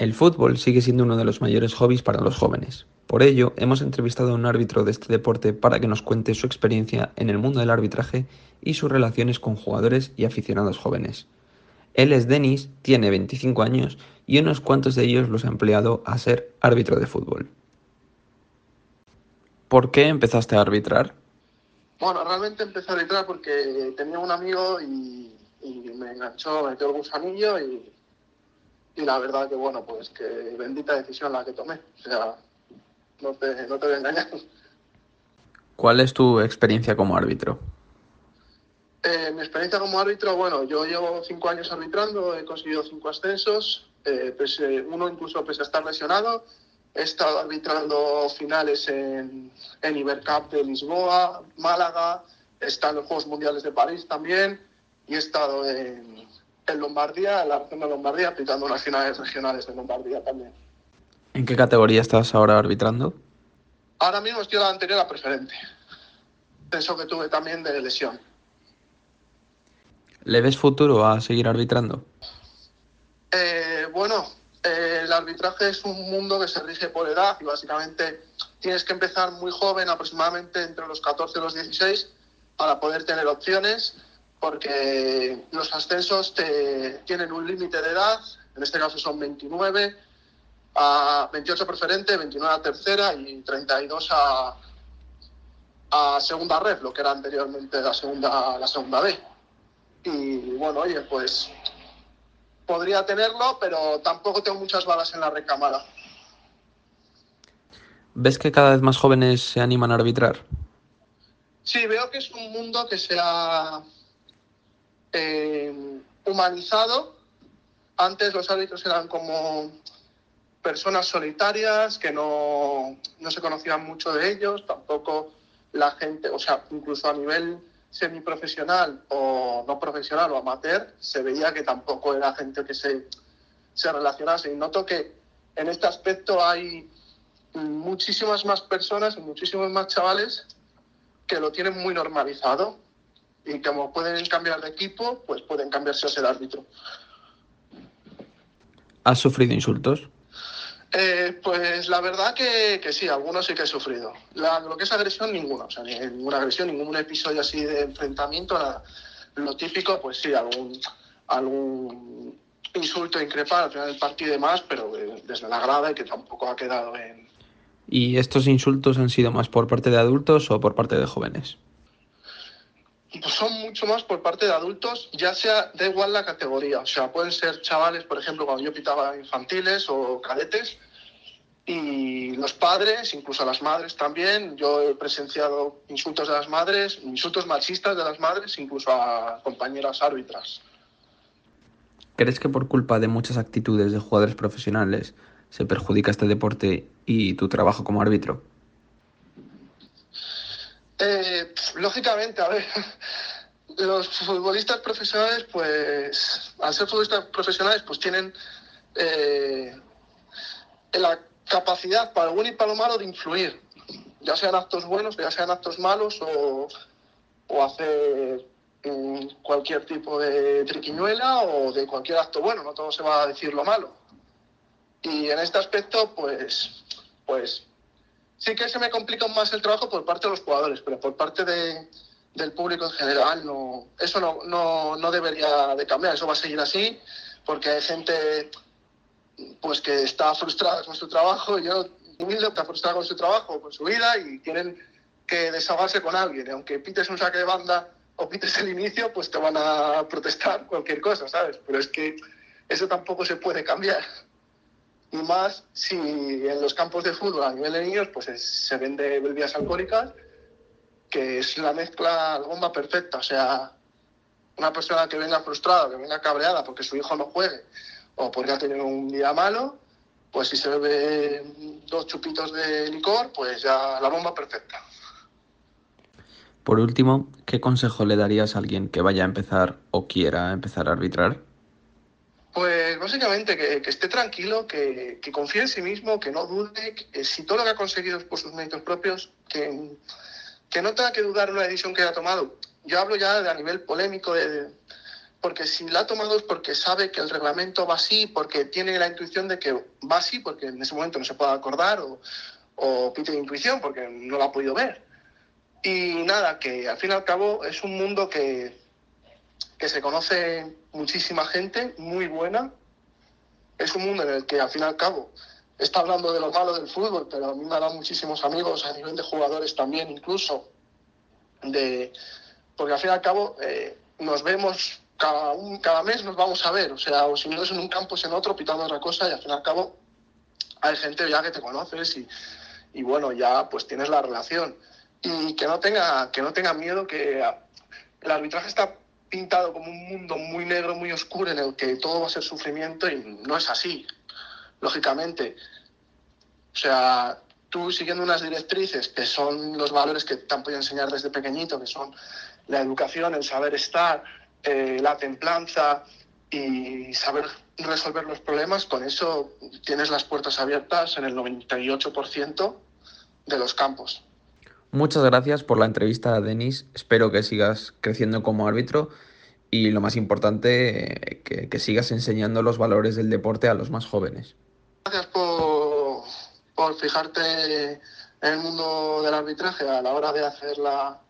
El 0.00 0.14
fútbol 0.14 0.56
sigue 0.56 0.80
siendo 0.80 1.04
uno 1.04 1.18
de 1.18 1.26
los 1.26 1.42
mayores 1.42 1.74
hobbies 1.74 2.00
para 2.00 2.22
los 2.22 2.34
jóvenes. 2.34 2.86
Por 3.06 3.22
ello, 3.22 3.52
hemos 3.58 3.82
entrevistado 3.82 4.30
a 4.30 4.34
un 4.34 4.46
árbitro 4.46 4.82
de 4.82 4.92
este 4.92 5.12
deporte 5.12 5.52
para 5.52 5.78
que 5.78 5.88
nos 5.88 6.00
cuente 6.00 6.34
su 6.34 6.46
experiencia 6.46 7.12
en 7.16 7.28
el 7.28 7.36
mundo 7.36 7.60
del 7.60 7.68
arbitraje 7.68 8.24
y 8.62 8.72
sus 8.72 8.90
relaciones 8.90 9.38
con 9.38 9.56
jugadores 9.56 10.12
y 10.16 10.24
aficionados 10.24 10.78
jóvenes. 10.78 11.26
Él 11.92 12.14
es 12.14 12.26
Denis, 12.28 12.70
tiene 12.80 13.10
25 13.10 13.60
años 13.60 13.98
y 14.26 14.38
unos 14.38 14.62
cuantos 14.62 14.94
de 14.94 15.04
ellos 15.04 15.28
los 15.28 15.44
ha 15.44 15.48
empleado 15.48 16.02
a 16.06 16.16
ser 16.16 16.50
árbitro 16.62 16.98
de 16.98 17.06
fútbol. 17.06 17.50
¿Por 19.68 19.90
qué 19.90 20.06
empezaste 20.06 20.56
a 20.56 20.62
arbitrar? 20.62 21.12
Bueno, 21.98 22.24
realmente 22.24 22.62
empecé 22.62 22.90
a 22.90 22.94
arbitrar 22.94 23.26
porque 23.26 23.92
tenía 23.98 24.18
un 24.18 24.30
amigo 24.30 24.80
y, 24.80 25.30
me 25.94 26.12
enganchó, 26.12 26.64
me 26.64 26.70
metió 26.70 26.86
el 26.86 26.94
gusanillo 26.94 27.58
y, 27.58 27.82
y 28.96 29.02
la 29.02 29.18
verdad 29.18 29.48
que 29.48 29.54
bueno, 29.54 29.84
pues 29.84 30.10
que 30.10 30.24
bendita 30.58 30.94
decisión 30.96 31.32
la 31.32 31.44
que 31.44 31.52
tomé. 31.52 31.74
O 31.74 32.02
sea, 32.02 32.36
no 33.20 33.34
te, 33.34 33.66
no 33.66 33.78
te 33.78 33.86
voy 33.86 33.94
a 33.94 33.98
engañar. 33.98 34.28
¿Cuál 35.76 36.00
es 36.00 36.12
tu 36.12 36.40
experiencia 36.40 36.96
como 36.96 37.16
árbitro? 37.16 37.58
Eh, 39.02 39.32
mi 39.34 39.40
experiencia 39.40 39.78
como 39.78 39.98
árbitro, 39.98 40.36
bueno, 40.36 40.64
yo 40.64 40.84
llevo 40.84 41.22
cinco 41.24 41.48
años 41.48 41.72
arbitrando, 41.72 42.36
he 42.36 42.44
conseguido 42.44 42.82
cinco 42.82 43.08
ascensos, 43.08 43.88
eh, 44.04 44.34
pese, 44.36 44.82
uno 44.82 45.08
incluso 45.08 45.42
pese 45.44 45.62
a 45.62 45.64
estar 45.64 45.84
lesionado. 45.84 46.44
He 46.94 47.02
estado 47.02 47.38
arbitrando 47.38 48.28
finales 48.36 48.88
en, 48.88 49.50
en 49.80 49.96
Ibercup 49.96 50.50
de 50.50 50.64
Lisboa, 50.64 51.42
Málaga, 51.56 52.24
he 52.60 52.66
estado 52.66 52.92
en 52.92 52.96
los 52.96 53.06
Juegos 53.06 53.26
Mundiales 53.26 53.62
de 53.62 53.72
París 53.72 54.06
también 54.06 54.60
y 55.06 55.14
he 55.14 55.18
estado 55.18 55.64
en, 55.68 56.28
en 56.72 56.80
Lombardía, 56.80 57.42
en 57.42 57.48
la 57.48 57.58
región 57.60 57.80
de 57.80 57.88
Lombardía, 57.88 58.28
aplicando 58.28 58.66
unas 58.66 58.82
finales 58.82 59.18
regionales 59.18 59.66
de 59.66 59.74
Lombardía 59.74 60.22
también. 60.22 60.52
¿En 61.34 61.46
qué 61.46 61.56
categoría 61.56 62.00
estás 62.00 62.34
ahora 62.34 62.58
arbitrando? 62.58 63.14
Ahora 63.98 64.20
mismo 64.20 64.40
estoy 64.40 64.56
en 64.56 64.64
la 64.64 64.70
anterior 64.70 64.98
a 64.98 65.08
preferente. 65.08 65.54
Eso 66.72 66.96
que 66.96 67.06
tuve 67.06 67.28
también 67.28 67.62
de 67.62 67.80
lesión. 67.80 68.20
¿Le 70.24 70.40
ves 70.40 70.56
futuro 70.56 71.06
a 71.06 71.20
seguir 71.20 71.48
arbitrando? 71.48 72.04
Eh, 73.30 73.86
bueno, 73.92 74.26
eh, 74.62 75.02
el 75.04 75.12
arbitraje 75.12 75.70
es 75.70 75.84
un 75.84 76.10
mundo 76.10 76.38
que 76.40 76.48
se 76.48 76.62
rige 76.62 76.88
por 76.88 77.08
edad 77.08 77.36
y 77.40 77.44
básicamente 77.44 78.22
tienes 78.60 78.84
que 78.84 78.92
empezar 78.92 79.32
muy 79.32 79.50
joven, 79.50 79.88
aproximadamente 79.88 80.62
entre 80.62 80.86
los 80.86 81.00
14 81.00 81.38
y 81.38 81.42
los 81.42 81.54
16, 81.54 82.08
para 82.56 82.78
poder 82.80 83.04
tener 83.04 83.26
opciones 83.26 83.94
porque 84.40 85.44
los 85.52 85.72
ascensos 85.74 86.34
te, 86.34 87.02
tienen 87.04 87.30
un 87.30 87.46
límite 87.46 87.80
de 87.80 87.90
edad, 87.90 88.18
en 88.56 88.62
este 88.62 88.78
caso 88.78 88.98
son 88.98 89.18
29, 89.18 89.96
a 90.74 91.28
28 91.30 91.66
preferente, 91.66 92.16
29 92.16 92.54
a 92.54 92.62
tercera 92.62 93.14
y 93.14 93.42
32 93.42 94.08
a, 94.10 94.56
a 95.90 96.20
segunda 96.20 96.58
red, 96.58 96.80
lo 96.80 96.92
que 96.92 97.02
era 97.02 97.10
anteriormente 97.10 97.80
la 97.82 97.92
segunda, 97.92 98.58
la 98.58 98.66
segunda 98.66 99.00
B. 99.02 99.18
Y 100.04 100.38
bueno, 100.56 100.80
oye, 100.80 101.02
pues 101.02 101.50
podría 102.64 103.04
tenerlo, 103.04 103.58
pero 103.60 104.00
tampoco 104.00 104.42
tengo 104.42 104.58
muchas 104.58 104.86
balas 104.86 105.12
en 105.12 105.20
la 105.20 105.28
recámara. 105.28 105.84
¿Ves 108.14 108.38
que 108.38 108.50
cada 108.50 108.70
vez 108.70 108.80
más 108.80 108.96
jóvenes 108.96 109.42
se 109.42 109.60
animan 109.60 109.90
a 109.90 109.96
arbitrar? 109.96 110.38
Sí, 111.62 111.86
veo 111.86 112.10
que 112.10 112.18
es 112.18 112.30
un 112.30 112.52
mundo 112.52 112.88
que 112.88 112.96
se 112.96 113.18
ha 113.20 113.82
eh, 115.12 116.00
humanizado. 116.24 117.16
Antes 117.96 118.32
los 118.32 118.50
árbitros 118.50 118.84
eran 118.86 119.08
como 119.08 119.70
personas 120.62 121.06
solitarias 121.06 121.98
que 121.98 122.12
no, 122.12 122.96
no, 123.18 123.30
se 123.30 123.40
conocían 123.40 123.84
mucho 123.84 124.12
de 124.12 124.32
ellos, 124.32 124.66
tampoco 124.66 125.32
la 125.72 125.92
gente, 125.92 126.28
o 126.28 126.38
sea, 126.38 126.64
incluso 126.70 127.08
a 127.08 127.12
nivel 127.12 127.58
semiprofesional 127.90 129.04
o 129.08 129.64
no 129.66 129.80
profesional 129.80 130.32
o 130.32 130.38
amateur, 130.38 130.94
se 131.00 131.22
veía 131.22 131.52
que 131.52 131.62
tampoco 131.62 132.14
era 132.14 132.34
gente 132.34 132.64
que 132.64 132.74
se, 132.74 133.08
se 133.74 133.92
relacionase. 133.92 134.52
Y 134.52 134.56
noto 134.56 134.84
que 134.84 135.12
en 135.56 135.68
este 135.68 135.86
aspecto 135.86 136.44
hay 136.44 136.88
muchísimas 137.54 138.44
más 138.44 138.60
personas 138.60 139.16
y 139.16 139.20
muchísimos 139.20 139.70
más 139.70 139.88
chavales 139.88 140.46
que 141.26 141.40
lo 141.40 141.50
tienen 141.50 141.78
muy 141.78 141.94
normalizado 141.94 142.78
y 143.44 143.60
como 143.60 143.92
pueden 143.92 144.24
cambiar 144.26 144.60
de 144.60 144.68
equipo, 144.68 145.22
pues 145.26 145.42
pueden 145.42 145.70
cambiarse 145.70 146.06
a 146.06 146.10
ser 146.10 146.26
árbitro. 146.26 146.64
¿Has 149.04 149.18
sufrido 149.18 149.54
insultos? 149.54 150.08
Eh, 150.92 151.38
pues 151.42 151.88
la 151.88 152.00
verdad 152.00 152.34
que, 152.34 152.80
que, 152.82 152.92
sí, 152.92 153.08
algunos 153.08 153.46
sí 153.46 153.54
que 153.54 153.62
he 153.62 153.66
sufrido. 153.66 154.12
La, 154.34 154.60
lo 154.60 154.76
que 154.76 154.84
es 154.84 154.92
agresión, 154.92 155.32
ninguno. 155.32 155.66
O 155.66 155.70
sea, 155.70 155.84
ninguna 155.84 156.38
agresión, 156.38 156.68
ningún 156.68 156.96
episodio 156.96 157.40
así 157.40 157.64
de 157.64 157.82
enfrentamiento. 157.82 158.54
Nada. 158.54 158.82
Lo 159.36 159.56
típico, 159.56 160.00
pues 160.00 160.20
sí, 160.20 160.34
algún, 160.34 160.78
algún 161.28 162.36
insulto 162.74 163.20
increpar 163.20 163.64
al 163.64 163.70
final 163.70 163.86
del 163.88 163.98
partido 163.98 164.30
y 164.30 164.32
demás, 164.32 164.64
pero 164.68 164.92
desde 165.24 165.48
la 165.48 165.60
grada 165.60 165.92
y 165.92 165.94
que 165.94 166.04
tampoco 166.04 166.48
ha 166.48 166.56
quedado 166.56 166.96
en... 166.96 167.28
¿Y 167.88 168.18
estos 168.18 168.46
insultos 168.46 168.98
han 168.98 169.10
sido 169.10 169.30
más 169.30 169.48
por 169.48 169.66
parte 169.66 169.90
de 169.90 169.98
adultos 169.98 170.50
o 170.50 170.60
por 170.60 170.74
parte 170.74 170.96
de 170.96 171.06
jóvenes? 171.06 171.56
Pues 173.12 173.34
son 173.34 173.52
mucho 173.60 173.86
más 173.86 174.04
por 174.04 174.22
parte 174.22 174.46
de 174.46 174.52
adultos, 174.52 175.10
ya 175.12 175.34
sea, 175.34 175.72
da 175.74 175.86
igual 175.86 176.12
la 176.12 176.24
categoría, 176.24 176.80
o 176.80 176.86
sea, 176.86 177.10
pueden 177.10 177.32
ser 177.32 177.60
chavales, 177.60 178.04
por 178.04 178.18
ejemplo, 178.18 178.46
cuando 178.46 178.62
yo 178.62 178.72
pitaba 178.72 179.16
infantiles 179.16 179.86
o 179.88 180.20
cadetes, 180.20 180.78
y 181.66 182.36
los 182.36 182.52
padres, 182.52 183.14
incluso 183.14 183.44
las 183.44 183.62
madres 183.62 183.96
también, 183.96 184.56
yo 184.56 184.82
he 184.82 184.94
presenciado 184.94 185.82
insultos 185.88 186.28
de 186.28 186.34
las 186.34 186.48
madres, 186.48 186.98
insultos 187.02 187.46
machistas 187.46 187.96
de 187.96 188.04
las 188.04 188.18
madres, 188.18 188.58
incluso 188.58 188.90
a 188.90 189.40
compañeras 189.42 190.02
árbitras. 190.02 190.62
¿Crees 192.16 192.40
que 192.40 192.48
por 192.48 192.68
culpa 192.68 192.98
de 192.98 193.08
muchas 193.08 193.36
actitudes 193.36 193.92
de 193.92 193.98
jugadores 193.98 194.34
profesionales 194.34 195.14
se 195.50 195.64
perjudica 195.64 196.10
este 196.10 196.26
deporte 196.26 196.86
y 197.06 197.34
tu 197.34 197.48
trabajo 197.48 197.84
como 197.84 198.02
árbitro? 198.02 198.42
Eh, 201.02 201.54
lógicamente, 201.76 202.42
a 202.42 202.48
ver, 202.48 202.66
los 203.78 204.08
futbolistas 204.08 204.78
profesionales, 204.80 205.46
pues, 205.50 206.54
al 206.60 206.74
ser 206.74 206.86
futbolistas 206.86 207.24
profesionales, 207.26 207.82
pues 207.86 207.98
tienen 207.98 208.34
eh, 208.94 209.74
la 210.92 211.18
capacidad 211.48 212.12
para 212.12 212.26
lo 212.26 212.34
bueno 212.34 212.50
y 212.50 212.54
para 212.54 212.72
lo 212.72 212.76
malo 212.76 212.98
de 212.98 213.06
influir, 213.06 213.60
ya 214.20 214.36
sean 214.36 214.54
actos 214.54 214.84
buenos, 214.84 215.16
ya 215.16 215.30
sean 215.30 215.50
actos 215.50 215.78
malos 215.78 216.20
o, 216.20 216.68
o 217.48 217.64
hacer 217.64 218.44
mm, 218.84 219.26
cualquier 219.42 219.86
tipo 219.86 220.18
de 220.18 220.64
triquiñuela 220.64 221.40
o 221.44 221.72
de 221.72 221.86
cualquier 221.86 222.18
acto 222.18 222.42
bueno, 222.42 222.62
no 222.62 222.74
todo 222.74 222.92
se 222.92 223.02
va 223.02 223.22
a 223.22 223.26
decir 223.26 223.54
lo 223.54 223.64
malo. 223.64 223.90
Y 225.00 225.30
en 225.30 225.38
este 225.38 225.56
aspecto, 225.56 226.14
pues, 226.14 226.84
pues 227.24 227.64
sí 228.40 228.56
que 228.56 228.68
se 228.68 228.78
me 228.78 228.90
complica 228.90 229.28
más 229.28 229.52
el 229.52 229.62
trabajo 229.62 229.88
por 229.88 230.04
parte 230.04 230.26
de 230.26 230.30
los 230.32 230.40
jugadores, 230.40 230.80
pero 230.80 230.98
por 230.98 231.14
parte 231.14 231.44
de, 231.44 231.88
del 232.34 232.52
público 232.52 232.86
en 232.86 232.90
general 232.92 233.44
no, 233.44 233.86
eso 233.98 234.18
no, 234.18 234.38
no, 234.46 234.96
no, 234.96 235.10
debería 235.10 235.76
de 235.76 235.86
cambiar, 235.86 236.14
eso 236.14 236.26
va 236.26 236.32
a 236.32 236.36
seguir 236.36 236.58
así, 236.58 236.98
porque 237.44 237.68
hay 237.68 237.82
gente 237.82 238.50
pues 239.60 239.80
que 239.80 240.02
está 240.02 240.34
frustrada 240.34 240.82
con 240.84 240.96
su 240.96 241.06
trabajo, 241.06 241.58
y 241.58 241.64
yo 241.64 241.86
humilde 242.18 242.48
está 242.48 242.64
frustrada 242.64 242.96
con 242.96 243.04
su 243.04 243.14
trabajo, 243.14 243.60
con 243.60 243.72
su 243.72 243.84
vida 243.84 244.16
y 244.18 244.38
tienen 244.40 244.78
que 245.26 245.52
desahogarse 245.52 246.00
con 246.00 246.16
alguien, 246.16 246.50
aunque 246.50 246.78
pites 246.78 247.10
un 247.10 247.18
saque 247.18 247.38
de 247.38 247.44
banda 247.44 247.88
o 248.16 248.28
pites 248.28 248.56
el 248.58 248.70
inicio, 248.70 249.12
pues 249.12 249.30
te 249.30 249.38
van 249.38 249.56
a 249.56 250.06
protestar 250.08 250.66
cualquier 250.66 251.00
cosa, 251.00 251.28
¿sabes? 251.28 251.58
Pero 251.66 251.78
es 251.78 251.88
que 251.88 252.16
eso 252.68 252.88
tampoco 252.88 253.24
se 253.24 253.36
puede 253.36 253.64
cambiar 253.64 254.02
y 255.12 255.16
más 255.16 255.64
si 255.72 255.96
en 255.96 256.60
los 256.60 256.74
campos 256.74 257.04
de 257.04 257.12
fútbol 257.12 257.42
a 257.42 257.52
nivel 257.52 257.72
de 257.72 257.84
niños 257.84 258.08
pues 258.12 258.28
es, 258.28 258.42
se 258.42 258.76
vende 258.76 259.20
bebidas 259.20 259.54
alcohólicas, 259.56 260.12
que 261.08 261.38
es 261.38 261.58
la 261.58 261.72
mezcla, 261.72 262.38
la 262.38 262.46
bomba 262.46 262.70
perfecta. 262.70 263.18
O 263.18 263.22
sea, 263.22 263.72
una 264.56 264.72
persona 264.72 265.08
que 265.08 265.18
venga 265.18 265.40
frustrada, 265.40 265.90
que 265.90 265.96
venga 265.96 266.20
cabreada 266.20 266.62
porque 266.62 266.84
su 266.84 266.96
hijo 266.96 267.16
no 267.16 267.24
juegue 267.24 267.64
o 268.16 268.30
porque 268.30 268.52
ha 268.52 268.58
tenido 268.58 268.84
un 268.84 269.08
día 269.08 269.32
malo, 269.32 269.78
pues 270.30 270.48
si 270.48 270.56
se 270.56 270.68
bebe 270.68 271.44
dos 271.86 272.06
chupitos 272.06 272.52
de 272.52 272.88
licor, 272.90 273.32
pues 273.34 273.62
ya 273.62 273.98
la 274.00 274.08
bomba 274.08 274.34
perfecta. 274.34 274.84
Por 276.62 276.78
último, 276.78 277.32
¿qué 277.46 277.60
consejo 277.60 278.04
le 278.04 278.16
darías 278.16 278.54
a 278.54 278.58
alguien 278.58 278.88
que 278.88 279.00
vaya 279.00 279.22
a 279.22 279.26
empezar 279.26 279.78
o 279.90 280.06
quiera 280.06 280.52
empezar 280.52 280.88
a 280.88 280.92
arbitrar? 280.92 281.38
Pues 282.52 282.98
básicamente 282.98 283.56
que, 283.56 283.80
que 283.80 283.90
esté 283.90 284.08
tranquilo, 284.08 284.66
que, 284.66 285.20
confíe 285.32 285.62
en 285.62 285.68
sí 285.68 285.82
mismo, 285.82 286.18
que 286.18 286.32
no 286.32 286.46
dude, 286.46 286.94
que 286.94 287.24
si 287.24 287.44
todo 287.44 287.58
lo 287.58 287.64
que 287.64 287.70
ha 287.70 287.74
conseguido 287.76 288.18
es 288.18 288.24
por 288.24 288.40
sus 288.40 288.52
méritos 288.52 288.82
propios, 288.82 289.30
que, 289.48 289.68
no 290.82 290.94
tenga 290.94 291.12
que 291.12 291.22
dudar 291.22 291.50
una 291.52 291.62
decisión 291.62 291.94
que 291.94 292.02
haya 292.02 292.12
tomado. 292.12 292.56
Yo 292.84 292.98
hablo 292.98 293.14
ya 293.14 293.40
de 293.40 293.50
a 293.50 293.54
nivel 293.54 293.82
polémico 293.82 294.34
de, 294.34 294.68
porque 295.40 295.66
si 295.66 295.86
la 295.88 296.00
ha 296.00 296.06
tomado 296.06 296.36
es 296.36 296.42
porque 296.42 296.74
sabe 296.74 297.12
que 297.12 297.20
el 297.20 297.30
reglamento 297.30 297.86
va 297.86 297.94
así, 297.94 298.26
porque 298.26 298.64
tiene 298.64 298.98
la 298.98 299.06
intuición 299.06 299.46
de 299.46 299.58
que 299.60 299.72
va 299.72 300.16
así, 300.16 300.40
porque 300.40 300.66
en 300.66 300.82
ese 300.82 300.94
momento 300.94 301.20
no 301.20 301.24
se 301.24 301.34
puede 301.34 301.52
acordar, 301.52 302.00
o, 302.00 302.20
o 302.74 303.12
pide 303.12 303.36
intuición 303.36 303.80
porque 303.80 304.08
no 304.08 304.38
la 304.38 304.46
ha 304.46 304.52
podido 304.52 304.74
ver. 304.74 305.02
Y 305.84 306.14
nada, 306.24 306.58
que 306.58 306.88
al 306.88 306.98
fin 306.98 307.10
y 307.10 307.14
al 307.14 307.24
cabo 307.24 307.64
es 307.64 307.82
un 307.84 307.96
mundo 307.96 308.28
que, 308.28 308.79
que 309.78 309.88
se 309.88 310.00
conoce 310.00 310.76
muchísima 310.92 311.46
gente, 311.46 311.94
muy 311.98 312.28
buena. 312.28 312.72
Es 313.78 313.94
un 313.94 314.04
mundo 314.04 314.22
en 314.24 314.30
el 314.30 314.46
que 314.46 314.60
al 314.60 314.68
fin 314.68 314.82
y 314.82 314.84
al 314.84 314.96
cabo 314.96 315.30
está 315.78 316.00
hablando 316.00 316.32
de 316.32 316.40
lo 316.40 316.50
malo 316.50 316.74
del 316.74 316.88
fútbol, 316.88 317.26
pero 317.30 317.50
a 317.50 317.54
mí 317.54 317.64
me 317.64 317.74
ha 317.74 317.80
dado 317.80 317.94
muchísimos 317.94 318.44
amigos 318.44 318.84
a 318.84 318.92
nivel 318.92 319.16
de 319.16 319.22
jugadores 319.22 319.74
también, 319.74 320.10
incluso. 320.10 320.68
De, 321.62 322.12
porque 322.76 322.92
al 322.92 323.00
fin 323.00 323.10
y 323.10 323.12
al 323.14 323.22
cabo 323.22 323.56
eh, 323.62 323.98
nos 324.18 324.42
vemos 324.42 325.00
cada, 325.16 325.52
un, 325.52 325.78
cada 325.78 326.02
mes 326.02 326.24
nos 326.24 326.36
vamos 326.36 326.64
a 326.64 326.70
ver, 326.70 326.92
o 326.92 326.98
sea, 326.98 327.26
o 327.26 327.36
si 327.36 327.48
no 327.48 327.62
es 327.62 327.70
en 327.70 327.78
un 327.78 327.88
campo 327.88 328.14
es 328.14 328.24
en 328.24 328.32
otro, 328.32 328.56
pitando 328.56 328.84
otra 328.84 329.00
cosa 329.00 329.28
y 329.28 329.32
al 329.32 329.40
fin 329.40 329.50
y 329.50 329.52
al 329.54 329.62
cabo 329.62 329.96
hay 330.82 330.96
gente 330.96 331.28
ya 331.28 331.42
que 331.42 331.50
te 331.50 331.60
conoces 331.60 332.16
y, 332.16 332.28
y 332.92 333.02
bueno, 333.02 333.32
ya 333.32 333.68
pues 333.68 333.86
tienes 333.86 334.08
la 334.08 334.22
relación. 334.22 334.76
Y 335.22 335.54
que 335.54 335.66
no 335.66 335.80
tenga, 335.80 336.30
que 336.30 336.40
no 336.42 336.52
tenga 336.52 336.72
miedo 336.72 337.06
que 337.06 337.42
el 338.20 338.30
arbitraje 338.30 338.68
está 338.68 338.94
pintado 339.30 339.72
como 339.72 339.90
un 339.90 340.08
mundo 340.08 340.36
muy 340.36 340.66
negro, 340.66 340.94
muy 340.96 341.12
oscuro, 341.12 341.50
en 341.50 341.58
el 341.58 341.74
que 341.76 341.96
todo 341.96 342.20
va 342.20 342.26
a 342.26 342.30
ser 342.30 342.42
sufrimiento 342.42 343.08
y 343.08 343.38
no 343.46 343.56
es 343.56 343.70
así, 343.70 344.06
lógicamente. 344.80 345.56
O 346.74 346.76
sea, 346.76 347.38
tú 347.68 347.92
siguiendo 347.92 348.22
unas 348.24 348.42
directrices 348.42 349.08
que 349.08 349.24
son 349.24 349.78
los 349.78 349.92
valores 349.92 350.24
que 350.24 350.36
te 350.36 350.54
han 350.54 350.62
podido 350.62 350.80
enseñar 350.80 351.10
desde 351.10 351.30
pequeñito, 351.30 351.80
que 351.80 351.86
son 351.86 352.14
la 352.66 352.80
educación, 352.80 353.34
el 353.34 353.44
saber 353.44 353.74
estar, 353.74 354.22
eh, 354.62 354.98
la 355.00 355.16
templanza 355.16 356.04
y 356.50 357.14
saber 357.14 357.46
resolver 357.78 358.24
los 358.24 358.40
problemas, 358.40 358.84
con 358.84 359.04
eso 359.04 359.52
tienes 359.84 360.10
las 360.10 360.24
puertas 360.24 360.58
abiertas 360.58 361.16
en 361.16 361.24
el 361.24 361.34
98% 361.34 362.76
de 363.46 363.58
los 363.58 363.74
campos. 363.74 364.24
Muchas 364.92 365.22
gracias 365.22 365.62
por 365.62 365.78
la 365.78 365.86
entrevista, 365.86 366.40
Denis. 366.40 366.86
Espero 366.94 367.30
que 367.30 367.42
sigas 367.42 367.94
creciendo 368.00 368.42
como 368.42 368.66
árbitro 368.66 369.10
y 369.70 369.90
lo 369.90 370.00
más 370.00 370.16
importante, 370.16 371.42
que, 371.44 371.68
que 371.68 371.78
sigas 371.78 372.10
enseñando 372.10 372.62
los 372.62 372.76
valores 372.76 373.14
del 373.14 373.30
deporte 373.30 373.68
a 373.68 373.74
los 373.74 373.90
más 373.90 374.06
jóvenes. 374.06 374.56
Gracias 375.04 375.26
por, 375.26 376.24
por 376.74 376.94
fijarte 376.96 377.92
en 378.42 378.52
el 378.52 378.58
mundo 378.58 379.22
del 379.22 379.34
arbitraje 379.34 379.88
a 379.88 380.02
la 380.02 380.12
hora 380.12 380.32
de 380.32 380.44
hacer 380.44 380.78
la, 380.78 381.20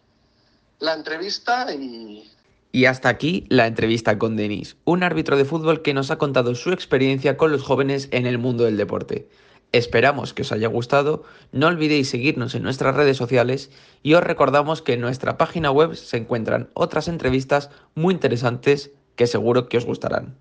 la 0.78 0.94
entrevista 0.94 1.72
y, 1.74 2.30
y 2.72 2.84
hasta 2.84 3.08
aquí 3.08 3.46
la 3.48 3.66
entrevista 3.66 4.18
con 4.18 4.36
Denis, 4.36 4.76
un 4.84 5.02
árbitro 5.02 5.36
de 5.36 5.44
fútbol 5.44 5.82
que 5.82 5.94
nos 5.94 6.10
ha 6.10 6.18
contado 6.18 6.54
su 6.54 6.72
experiencia 6.72 7.36
con 7.36 7.50
los 7.50 7.62
jóvenes 7.62 8.08
en 8.12 8.26
el 8.26 8.38
mundo 8.38 8.64
del 8.64 8.76
deporte. 8.76 9.28
Esperamos 9.72 10.34
que 10.34 10.42
os 10.42 10.50
haya 10.50 10.66
gustado, 10.66 11.22
no 11.52 11.68
olvidéis 11.68 12.10
seguirnos 12.10 12.54
en 12.54 12.64
nuestras 12.64 12.96
redes 12.96 13.16
sociales 13.16 13.70
y 14.02 14.14
os 14.14 14.24
recordamos 14.24 14.82
que 14.82 14.94
en 14.94 15.00
nuestra 15.00 15.38
página 15.38 15.70
web 15.70 15.94
se 15.94 16.16
encuentran 16.16 16.70
otras 16.74 17.06
entrevistas 17.06 17.70
muy 17.94 18.14
interesantes 18.14 18.90
que 19.14 19.28
seguro 19.28 19.68
que 19.68 19.78
os 19.78 19.86
gustarán. 19.86 20.36